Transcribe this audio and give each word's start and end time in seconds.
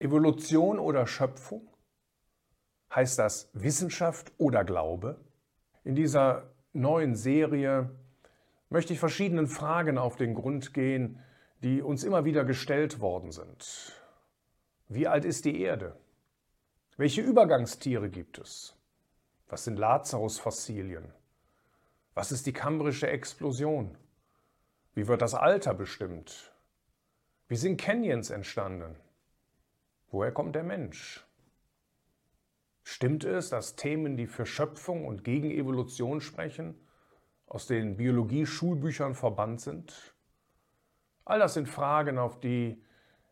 Evolution 0.00 0.78
oder 0.78 1.06
Schöpfung? 1.06 1.68
Heißt 2.94 3.18
das 3.18 3.50
Wissenschaft 3.52 4.32
oder 4.38 4.64
Glaube? 4.64 5.20
In 5.84 5.94
dieser 5.94 6.50
neuen 6.72 7.14
Serie 7.14 7.90
möchte 8.70 8.94
ich 8.94 8.98
verschiedenen 8.98 9.46
Fragen 9.46 9.98
auf 9.98 10.16
den 10.16 10.34
Grund 10.34 10.72
gehen, 10.72 11.22
die 11.62 11.82
uns 11.82 12.02
immer 12.02 12.24
wieder 12.24 12.44
gestellt 12.44 13.00
worden 13.00 13.30
sind. 13.30 13.92
Wie 14.88 15.06
alt 15.06 15.26
ist 15.26 15.44
die 15.44 15.60
Erde? 15.60 15.96
Welche 16.96 17.20
Übergangstiere 17.20 18.08
gibt 18.08 18.38
es? 18.38 18.74
Was 19.48 19.64
sind 19.64 19.78
Lazarus-Fossilien? 19.78 21.12
Was 22.14 22.32
ist 22.32 22.46
die 22.46 22.54
kambrische 22.54 23.08
Explosion? 23.08 23.98
Wie 24.94 25.06
wird 25.08 25.20
das 25.20 25.34
Alter 25.34 25.74
bestimmt? 25.74 26.54
Wie 27.48 27.56
sind 27.56 27.78
Canyons 27.78 28.30
entstanden? 28.30 28.96
Woher 30.10 30.32
kommt 30.32 30.56
der 30.56 30.64
Mensch? 30.64 31.24
Stimmt 32.82 33.24
es, 33.24 33.50
dass 33.50 33.76
Themen, 33.76 34.16
die 34.16 34.26
für 34.26 34.44
Schöpfung 34.44 35.06
und 35.06 35.22
gegen 35.22 35.50
Evolution 35.50 36.20
sprechen, 36.20 36.74
aus 37.46 37.66
den 37.66 37.96
Biologie-Schulbüchern 37.96 39.14
verbannt 39.14 39.60
sind? 39.60 40.14
All 41.24 41.38
das 41.38 41.54
sind 41.54 41.68
Fragen, 41.68 42.18
auf 42.18 42.40
die 42.40 42.82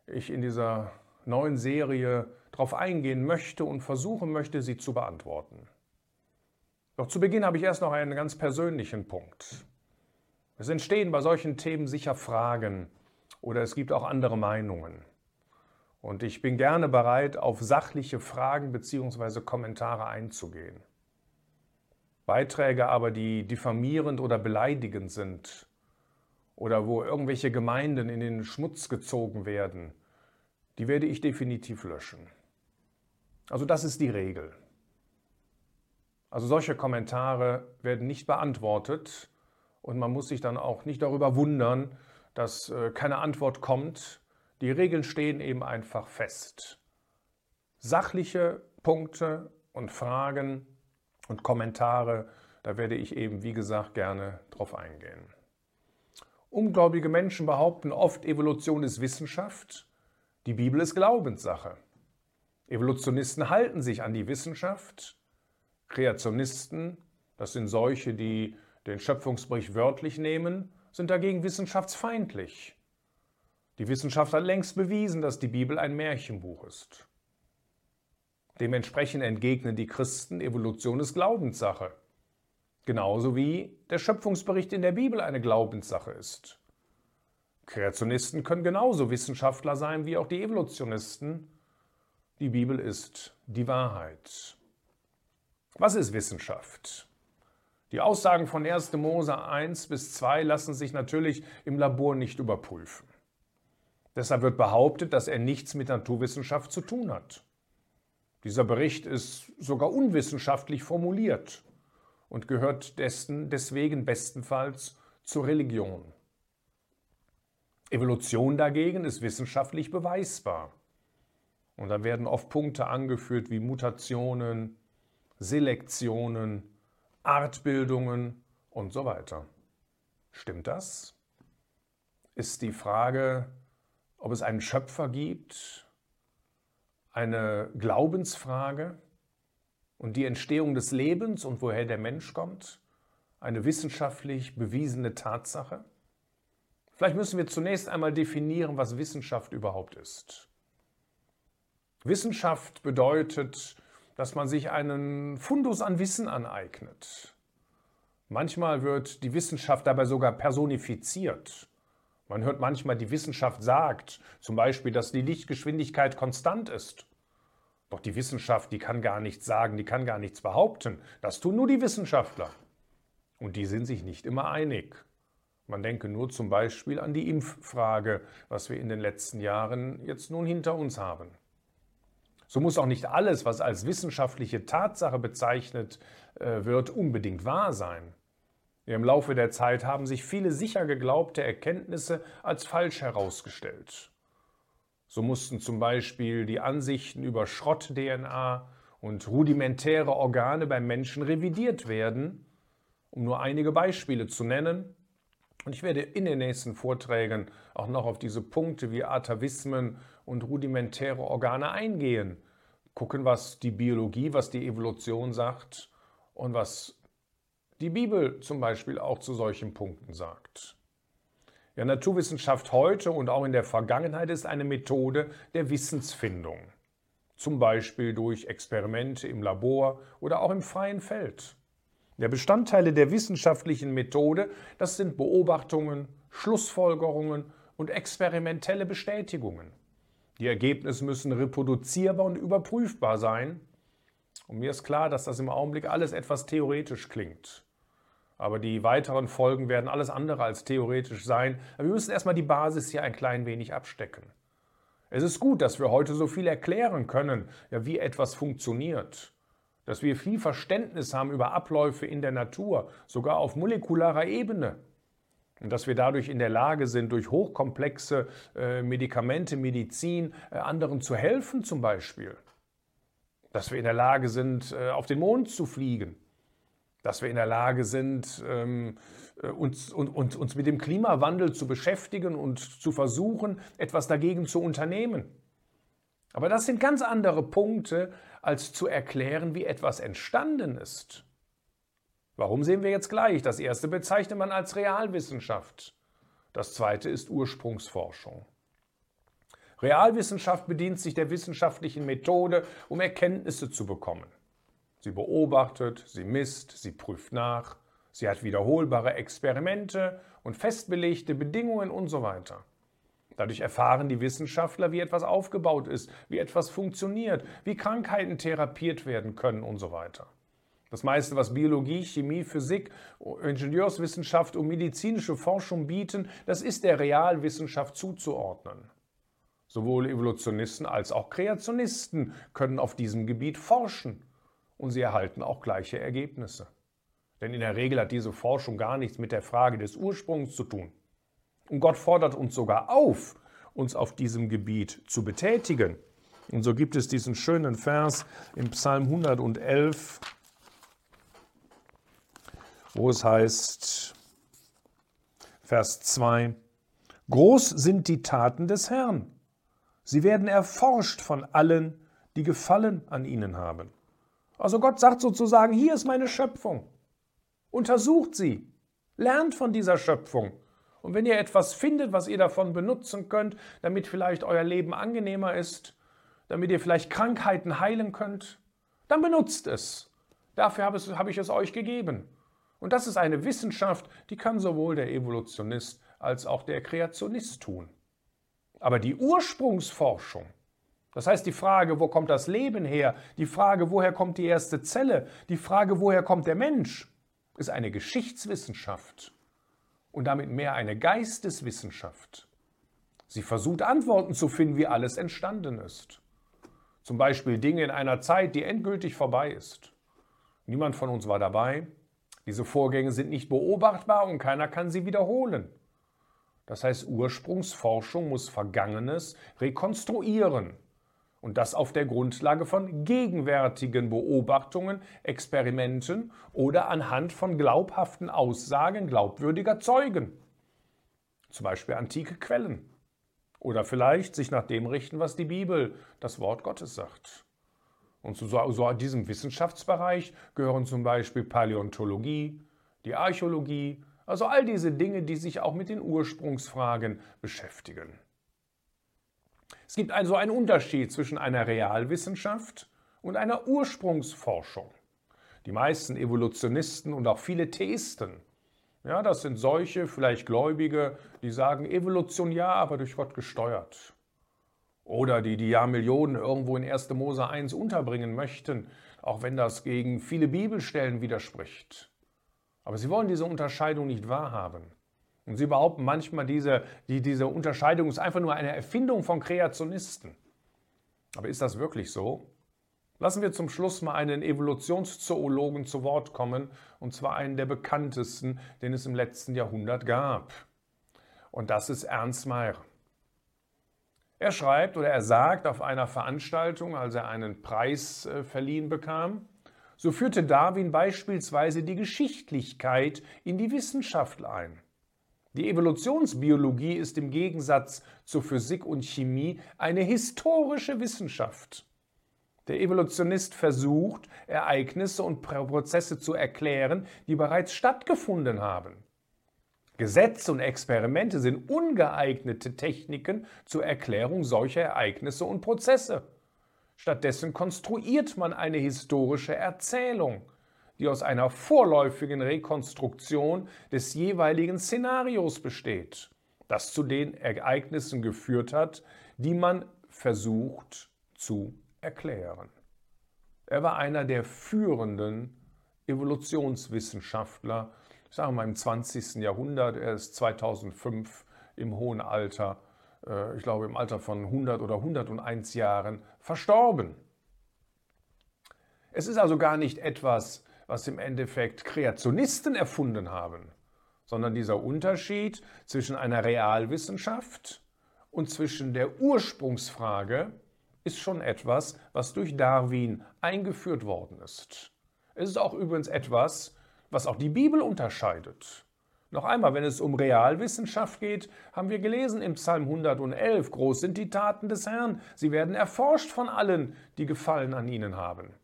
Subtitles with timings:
[0.06, 0.92] ich in dieser
[1.24, 5.68] neuen Serie darauf eingehen möchte und versuchen möchte, sie zu beantworten.
[6.96, 9.64] Doch zu Beginn habe ich erst noch einen ganz persönlichen Punkt.
[10.56, 12.88] Es entstehen bei solchen Themen sicher Fragen
[13.40, 15.04] oder es gibt auch andere Meinungen.
[16.00, 19.40] Und ich bin gerne bereit, auf sachliche Fragen bzw.
[19.40, 20.80] Kommentare einzugehen.
[22.24, 25.66] Beiträge aber, die diffamierend oder beleidigend sind
[26.56, 29.92] oder wo irgendwelche Gemeinden in den Schmutz gezogen werden,
[30.78, 32.26] die werde ich definitiv löschen.
[33.48, 34.52] Also das ist die Regel.
[36.30, 39.30] Also solche Kommentare werden nicht beantwortet
[39.80, 41.96] und man muss sich dann auch nicht darüber wundern,
[42.34, 44.20] dass äh, keine Antwort kommt,
[44.60, 46.78] die Regeln stehen eben einfach fest.
[47.78, 50.66] Sachliche Punkte und Fragen
[51.28, 52.28] und Kommentare,
[52.62, 55.32] da werde ich eben, wie gesagt, gerne drauf eingehen.
[56.50, 59.86] Ungläubige Menschen behaupten oft, Evolution ist Wissenschaft,
[60.46, 61.76] die Bibel ist Glaubenssache.
[62.66, 65.18] Evolutionisten halten sich an die Wissenschaft,
[65.88, 66.98] Kreationisten,
[67.36, 68.56] das sind solche, die
[68.86, 72.77] den Schöpfungsbericht wörtlich nehmen, sind dagegen wissenschaftsfeindlich.
[73.78, 77.06] Die Wissenschaft hat längst bewiesen, dass die Bibel ein Märchenbuch ist.
[78.58, 81.92] Dementsprechend entgegnen die Christen, Evolution ist Glaubenssache.
[82.84, 86.58] Genauso wie der Schöpfungsbericht in der Bibel eine Glaubenssache ist.
[87.66, 91.48] Kreationisten können genauso Wissenschaftler sein wie auch die Evolutionisten.
[92.40, 94.56] Die Bibel ist die Wahrheit.
[95.74, 97.06] Was ist Wissenschaft?
[97.92, 98.92] Die Aussagen von 1.
[98.94, 103.07] Mose 1 bis 2 lassen sich natürlich im Labor nicht überprüfen.
[104.18, 107.44] Deshalb wird behauptet, dass er nichts mit Naturwissenschaft zu tun hat.
[108.42, 111.62] Dieser Bericht ist sogar unwissenschaftlich formuliert
[112.28, 116.12] und gehört dessen deswegen bestenfalls zur Religion.
[117.90, 120.72] Evolution dagegen ist wissenschaftlich beweisbar.
[121.76, 124.78] Und da werden oft Punkte angeführt wie Mutationen,
[125.38, 126.64] Selektionen,
[127.22, 129.46] Artbildungen und so weiter.
[130.32, 131.14] Stimmt das?
[132.34, 133.48] Ist die Frage,
[134.18, 135.86] ob es einen Schöpfer gibt,
[137.12, 138.98] eine Glaubensfrage
[139.96, 142.80] und die Entstehung des Lebens und woher der Mensch kommt,
[143.40, 145.84] eine wissenschaftlich bewiesene Tatsache?
[146.94, 150.48] Vielleicht müssen wir zunächst einmal definieren, was Wissenschaft überhaupt ist.
[152.04, 153.76] Wissenschaft bedeutet,
[154.16, 157.36] dass man sich einen Fundus an Wissen aneignet.
[158.28, 161.68] Manchmal wird die Wissenschaft dabei sogar personifiziert.
[162.28, 167.06] Man hört manchmal, die Wissenschaft sagt zum Beispiel, dass die Lichtgeschwindigkeit konstant ist.
[167.88, 171.00] Doch die Wissenschaft, die kann gar nichts sagen, die kann gar nichts behaupten.
[171.22, 172.50] Das tun nur die Wissenschaftler.
[173.38, 175.06] Und die sind sich nicht immer einig.
[175.66, 180.30] Man denke nur zum Beispiel an die Impffrage, was wir in den letzten Jahren jetzt
[180.30, 181.30] nun hinter uns haben.
[182.46, 185.98] So muss auch nicht alles, was als wissenschaftliche Tatsache bezeichnet
[186.40, 188.14] äh, wird, unbedingt wahr sein.
[188.94, 194.10] Im Laufe der Zeit haben sich viele sicher geglaubte Erkenntnisse als falsch herausgestellt.
[195.06, 198.66] So mussten zum Beispiel die Ansichten über Schrott-DNA
[199.00, 202.46] und rudimentäre Organe beim Menschen revidiert werden,
[203.10, 204.96] um nur einige Beispiele zu nennen.
[205.66, 210.44] Und ich werde in den nächsten Vorträgen auch noch auf diese Punkte wie Atavismen und
[210.44, 212.38] rudimentäre Organe eingehen.
[212.94, 215.90] Gucken, was die Biologie, was die Evolution sagt
[216.32, 216.97] und was
[217.80, 220.76] die Bibel zum Beispiel auch zu solchen Punkten sagt.
[221.76, 226.58] Ja, Naturwissenschaft heute und auch in der Vergangenheit ist eine Methode der Wissensfindung,
[227.36, 231.54] zum Beispiel durch Experimente im Labor oder auch im freien Feld.
[232.16, 237.44] Der Bestandteile der wissenschaftlichen Methode, das sind Beobachtungen, Schlussfolgerungen
[237.76, 239.70] und experimentelle Bestätigungen.
[240.40, 243.60] Die Ergebnisse müssen reproduzierbar und überprüfbar sein.
[244.48, 247.64] Und mir ist klar, dass das im Augenblick alles etwas theoretisch klingt.
[248.38, 251.58] Aber die weiteren Folgen werden alles andere als theoretisch sein.
[251.74, 254.22] Aber wir müssen erstmal die Basis hier ein klein wenig abstecken.
[255.10, 259.32] Es ist gut, dass wir heute so viel erklären können, ja, wie etwas funktioniert,
[259.86, 264.78] dass wir viel Verständnis haben über Abläufe in der Natur, sogar auf molekularer Ebene.
[265.60, 271.00] Und dass wir dadurch in der Lage sind, durch hochkomplexe äh, Medikamente, Medizin, äh, anderen
[271.00, 272.36] zu helfen zum Beispiel.
[273.50, 276.14] Dass wir in der Lage sind, äh, auf den Mond zu fliegen.
[277.02, 278.98] Dass wir in der Lage sind, ähm,
[279.42, 284.60] äh, uns, und, uns mit dem Klimawandel zu beschäftigen und zu versuchen, etwas dagegen zu
[284.60, 285.24] unternehmen.
[286.32, 288.12] Aber das sind ganz andere Punkte,
[288.42, 291.24] als zu erklären, wie etwas entstanden ist.
[292.36, 293.42] Warum sehen wir jetzt gleich?
[293.42, 295.96] Das erste bezeichnet man als Realwissenschaft.
[296.52, 298.46] Das zweite ist Ursprungsforschung.
[299.80, 304.26] Realwissenschaft bedient sich der wissenschaftlichen Methode, um Erkenntnisse zu bekommen.
[305.00, 307.76] Sie beobachtet, sie misst, sie prüft nach,
[308.18, 312.64] Sie hat wiederholbare Experimente und festbelegte Bedingungen und so weiter.
[313.36, 319.36] Dadurch erfahren die Wissenschaftler, wie etwas aufgebaut ist, wie etwas funktioniert, wie Krankheiten therapiert werden
[319.36, 320.26] können und so weiter.
[320.90, 322.90] Das meiste, was Biologie, Chemie, Physik,
[323.20, 328.90] Ingenieurswissenschaft und medizinische Forschung bieten, das ist der Realwissenschaft zuzuordnen.
[329.68, 334.27] Sowohl Evolutionisten als auch Kreationisten können auf diesem Gebiet forschen
[334.78, 336.68] und sie erhalten auch gleiche Ergebnisse.
[337.40, 340.64] Denn in der Regel hat diese Forschung gar nichts mit der Frage des Ursprungs zu
[340.64, 340.92] tun.
[341.68, 343.36] Und Gott fordert uns sogar auf,
[343.74, 345.98] uns auf diesem Gebiet zu betätigen.
[346.50, 348.24] Und so gibt es diesen schönen Vers
[348.56, 350.20] im Psalm 111,
[352.94, 354.14] wo es heißt,
[355.62, 356.54] Vers 2,
[357.30, 359.30] Groß sind die Taten des Herrn.
[360.02, 362.00] Sie werden erforscht von allen,
[362.36, 363.92] die Gefallen an ihnen haben.
[364.58, 366.86] Also Gott sagt sozusagen, hier ist meine Schöpfung.
[367.70, 368.70] Untersucht sie.
[369.16, 370.52] Lernt von dieser Schöpfung.
[371.00, 375.54] Und wenn ihr etwas findet, was ihr davon benutzen könnt, damit vielleicht euer Leben angenehmer
[375.54, 375.96] ist,
[376.48, 378.60] damit ihr vielleicht Krankheiten heilen könnt,
[379.06, 380.10] dann benutzt es.
[380.56, 382.28] Dafür habe, ich es euch gegeben.
[382.80, 387.88] Und das ist eine Wissenschaft, die kann sowohl der Evolutionist als auch der Kreationist tun.
[388.80, 390.46] Aber die Ursprungsforschung,
[391.14, 394.82] das heißt die Frage, wo kommt das Leben her, die Frage, woher kommt die erste
[394.82, 397.12] Zelle, die Frage, woher kommt der Mensch,
[397.56, 399.32] ist eine Geschichtswissenschaft
[400.12, 402.48] und damit mehr eine Geisteswissenschaft.
[403.26, 406.20] Sie versucht Antworten zu finden, wie alles entstanden ist.
[407.02, 409.92] Zum Beispiel Dinge in einer Zeit, die endgültig vorbei ist.
[410.66, 411.86] Niemand von uns war dabei.
[412.46, 415.70] Diese Vorgänge sind nicht beobachtbar und keiner kann sie wiederholen.
[416.66, 420.76] Das heißt, Ursprungsforschung muss Vergangenes rekonstruieren
[421.40, 429.78] und das auf der Grundlage von gegenwärtigen Beobachtungen, Experimenten oder anhand von glaubhaften Aussagen glaubwürdiger
[429.80, 430.32] Zeugen.
[431.50, 432.88] Zum Beispiel antike Quellen.
[433.60, 437.44] Oder vielleicht sich nach dem richten, was die Bibel, das Wort Gottes sagt.
[438.22, 442.60] Und zu so, so diesem Wissenschaftsbereich gehören zum Beispiel Paläontologie,
[443.04, 448.12] die Archäologie, also all diese Dinge, die sich auch mit den Ursprungsfragen beschäftigen.
[449.86, 452.88] Es gibt also einen Unterschied zwischen einer Realwissenschaft
[453.22, 454.90] und einer Ursprungsforschung.
[455.66, 458.40] Die meisten Evolutionisten und auch viele Theisten,
[459.04, 464.14] ja, das sind solche, vielleicht Gläubige, die sagen, Evolution ja, aber durch Gott gesteuert.
[465.04, 467.10] Oder die die Jahrmillionen irgendwo in 1.
[467.10, 468.90] Mose 1 unterbringen möchten,
[469.22, 472.10] auch wenn das gegen viele Bibelstellen widerspricht.
[472.84, 474.92] Aber sie wollen diese Unterscheidung nicht wahrhaben.
[475.48, 480.36] Und sie behaupten manchmal, diese, die, diese Unterscheidung ist einfach nur eine Erfindung von Kreationisten.
[481.36, 482.50] Aber ist das wirklich so?
[483.18, 488.60] Lassen wir zum Schluss mal einen Evolutionszoologen zu Wort kommen, und zwar einen der bekanntesten,
[488.82, 490.52] den es im letzten Jahrhundert gab.
[491.50, 492.74] Und das ist Ernst Mayr.
[494.38, 499.48] Er schreibt oder er sagt auf einer Veranstaltung, als er einen Preis äh, verliehen bekam,
[499.96, 504.78] so führte Darwin beispielsweise die Geschichtlichkeit in die Wissenschaft ein.
[505.54, 511.86] Die Evolutionsbiologie ist im Gegensatz zur Physik und Chemie eine historische Wissenschaft.
[512.68, 518.92] Der Evolutionist versucht, Ereignisse und Prozesse zu erklären, die bereits stattgefunden haben.
[519.96, 526.22] Gesetze und Experimente sind ungeeignete Techniken zur Erklärung solcher Ereignisse und Prozesse.
[526.94, 530.42] Stattdessen konstruiert man eine historische Erzählung,
[530.98, 536.30] die aus einer vorläufigen Rekonstruktion des jeweiligen Szenarios besteht,
[536.66, 539.02] das zu den Ereignissen geführt hat,
[539.36, 542.70] die man versucht zu erklären.
[543.66, 545.54] Er war einer der führenden
[546.06, 547.92] Evolutionswissenschaftler,
[548.30, 549.36] ich sage mal im 20.
[549.36, 551.44] Jahrhundert, er ist 2005
[551.76, 552.78] im hohen Alter
[553.26, 557.14] äh, ich glaube im Alter von 100 oder 101 Jahren, verstorben.
[559.12, 563.70] Es ist also gar nicht etwas, was im Endeffekt Kreationisten erfunden haben,
[564.24, 567.82] sondern dieser Unterschied zwischen einer Realwissenschaft
[568.30, 570.52] und zwischen der Ursprungsfrage
[571.04, 574.92] ist schon etwas, was durch Darwin eingeführt worden ist.
[575.34, 576.74] Es ist auch übrigens etwas,
[577.10, 578.86] was auch die Bibel unterscheidet.
[579.30, 584.16] Noch einmal, wenn es um Realwissenschaft geht, haben wir gelesen im Psalm 111, groß sind
[584.16, 588.54] die Taten des Herrn, sie werden erforscht von allen, die Gefallen an ihnen haben.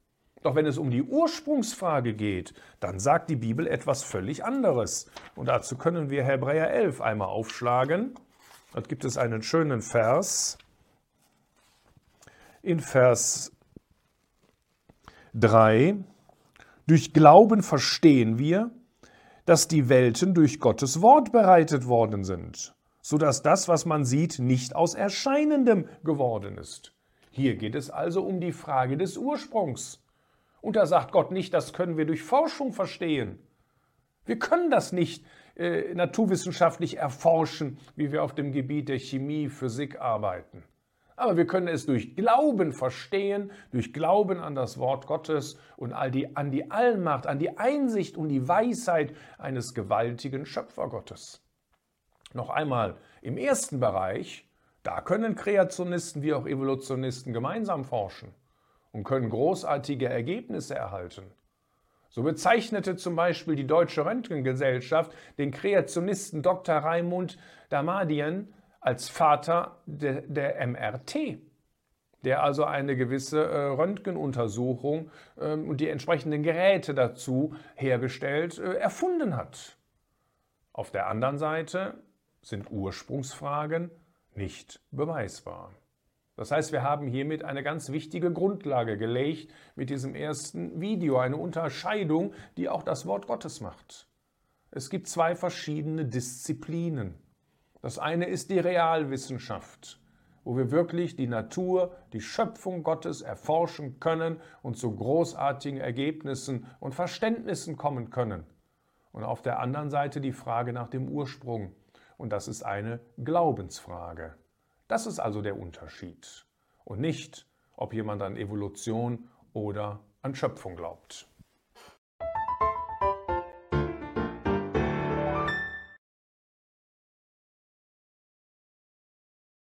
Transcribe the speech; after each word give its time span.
Doch 0.44 0.54
wenn 0.54 0.66
es 0.66 0.76
um 0.76 0.90
die 0.90 1.02
Ursprungsfrage 1.02 2.12
geht, 2.12 2.52
dann 2.78 3.00
sagt 3.00 3.30
die 3.30 3.36
Bibel 3.36 3.66
etwas 3.66 4.04
völlig 4.04 4.44
anderes. 4.44 5.10
Und 5.34 5.46
dazu 5.46 5.76
können 5.76 6.10
wir 6.10 6.22
Hebräer 6.22 6.70
11 6.70 7.00
einmal 7.00 7.28
aufschlagen. 7.28 8.14
Dort 8.74 8.90
gibt 8.90 9.06
es 9.06 9.16
einen 9.16 9.42
schönen 9.42 9.80
Vers. 9.80 10.58
In 12.60 12.80
Vers 12.80 13.52
3. 15.32 15.96
Durch 16.86 17.14
Glauben 17.14 17.62
verstehen 17.62 18.38
wir, 18.38 18.70
dass 19.46 19.66
die 19.66 19.88
Welten 19.88 20.34
durch 20.34 20.60
Gottes 20.60 21.00
Wort 21.00 21.32
bereitet 21.32 21.86
worden 21.88 22.22
sind, 22.22 22.74
so 23.00 23.16
dass 23.16 23.40
das, 23.40 23.66
was 23.66 23.86
man 23.86 24.04
sieht, 24.04 24.38
nicht 24.40 24.76
aus 24.76 24.94
Erscheinendem 24.94 25.88
geworden 26.04 26.58
ist. 26.58 26.92
Hier 27.30 27.56
geht 27.56 27.74
es 27.74 27.88
also 27.88 28.22
um 28.22 28.40
die 28.40 28.52
Frage 28.52 28.98
des 28.98 29.16
Ursprungs. 29.16 30.03
Und 30.64 30.76
da 30.76 30.86
sagt 30.86 31.12
Gott 31.12 31.30
nicht, 31.30 31.52
das 31.52 31.74
können 31.74 31.98
wir 31.98 32.06
durch 32.06 32.22
Forschung 32.22 32.72
verstehen. 32.72 33.38
Wir 34.24 34.38
können 34.38 34.70
das 34.70 34.92
nicht 34.92 35.22
äh, 35.56 35.92
naturwissenschaftlich 35.92 36.96
erforschen, 36.96 37.76
wie 37.96 38.12
wir 38.12 38.24
auf 38.24 38.34
dem 38.34 38.50
Gebiet 38.50 38.88
der 38.88 38.98
Chemie, 38.98 39.50
Physik 39.50 40.00
arbeiten. 40.00 40.64
Aber 41.16 41.36
wir 41.36 41.46
können 41.46 41.68
es 41.68 41.84
durch 41.84 42.16
Glauben 42.16 42.72
verstehen, 42.72 43.52
durch 43.72 43.92
Glauben 43.92 44.38
an 44.38 44.54
das 44.54 44.78
Wort 44.78 45.06
Gottes 45.06 45.58
und 45.76 45.92
all 45.92 46.10
die, 46.10 46.34
an 46.34 46.50
die 46.50 46.70
Allmacht, 46.70 47.26
an 47.26 47.38
die 47.38 47.58
Einsicht 47.58 48.16
und 48.16 48.30
die 48.30 48.48
Weisheit 48.48 49.14
eines 49.36 49.74
gewaltigen 49.74 50.46
Schöpfergottes. 50.46 51.44
Noch 52.32 52.48
einmal, 52.48 52.96
im 53.20 53.36
ersten 53.36 53.80
Bereich, 53.80 54.48
da 54.82 55.02
können 55.02 55.34
Kreationisten 55.34 56.22
wie 56.22 56.32
auch 56.32 56.46
Evolutionisten 56.46 57.34
gemeinsam 57.34 57.84
forschen 57.84 58.34
und 58.94 59.02
können 59.02 59.28
großartige 59.28 60.08
Ergebnisse 60.08 60.76
erhalten. 60.76 61.24
So 62.08 62.22
bezeichnete 62.22 62.94
zum 62.94 63.16
Beispiel 63.16 63.56
die 63.56 63.66
Deutsche 63.66 64.04
Röntgengesellschaft 64.06 65.12
den 65.36 65.50
Kreationisten 65.50 66.42
Dr. 66.42 66.76
Raimund 66.76 67.36
Damadian 67.70 68.54
als 68.80 69.08
Vater 69.08 69.80
de, 69.86 70.22
der 70.28 70.64
MRT, 70.64 71.38
der 72.22 72.44
also 72.44 72.64
eine 72.64 72.94
gewisse 72.96 73.44
äh, 73.44 73.64
Röntgenuntersuchung 73.66 75.10
äh, 75.38 75.54
und 75.54 75.78
die 75.78 75.88
entsprechenden 75.88 76.44
Geräte 76.44 76.94
dazu 76.94 77.56
hergestellt, 77.74 78.60
äh, 78.60 78.74
erfunden 78.74 79.36
hat. 79.36 79.76
Auf 80.72 80.92
der 80.92 81.08
anderen 81.08 81.38
Seite 81.38 81.94
sind 82.42 82.70
Ursprungsfragen 82.70 83.90
nicht 84.36 84.80
beweisbar. 84.92 85.72
Das 86.36 86.50
heißt, 86.50 86.72
wir 86.72 86.82
haben 86.82 87.06
hiermit 87.06 87.44
eine 87.44 87.62
ganz 87.62 87.92
wichtige 87.92 88.32
Grundlage 88.32 88.96
gelegt 88.96 89.52
mit 89.76 89.90
diesem 89.90 90.14
ersten 90.14 90.80
Video, 90.80 91.18
eine 91.18 91.36
Unterscheidung, 91.36 92.34
die 92.56 92.68
auch 92.68 92.82
das 92.82 93.06
Wort 93.06 93.26
Gottes 93.26 93.60
macht. 93.60 94.08
Es 94.72 94.90
gibt 94.90 95.06
zwei 95.06 95.36
verschiedene 95.36 96.04
Disziplinen. 96.04 97.14
Das 97.82 98.00
eine 98.00 98.26
ist 98.26 98.50
die 98.50 98.58
Realwissenschaft, 98.58 100.00
wo 100.42 100.56
wir 100.56 100.72
wirklich 100.72 101.14
die 101.14 101.28
Natur, 101.28 101.94
die 102.12 102.20
Schöpfung 102.20 102.82
Gottes 102.82 103.22
erforschen 103.22 104.00
können 104.00 104.40
und 104.62 104.76
zu 104.76 104.96
großartigen 104.96 105.78
Ergebnissen 105.78 106.66
und 106.80 106.96
Verständnissen 106.96 107.76
kommen 107.76 108.10
können. 108.10 108.44
Und 109.12 109.22
auf 109.22 109.42
der 109.42 109.60
anderen 109.60 109.90
Seite 109.90 110.20
die 110.20 110.32
Frage 110.32 110.72
nach 110.72 110.88
dem 110.88 111.08
Ursprung. 111.08 111.72
Und 112.16 112.32
das 112.32 112.48
ist 112.48 112.64
eine 112.64 112.98
Glaubensfrage. 113.22 114.34
Das 114.88 115.06
ist 115.06 115.18
also 115.18 115.40
der 115.40 115.58
Unterschied. 115.58 116.46
Und 116.84 117.00
nicht, 117.00 117.46
ob 117.76 117.94
jemand 117.94 118.22
an 118.22 118.36
Evolution 118.36 119.28
oder 119.52 120.04
an 120.22 120.34
Schöpfung 120.34 120.76
glaubt. 120.76 121.28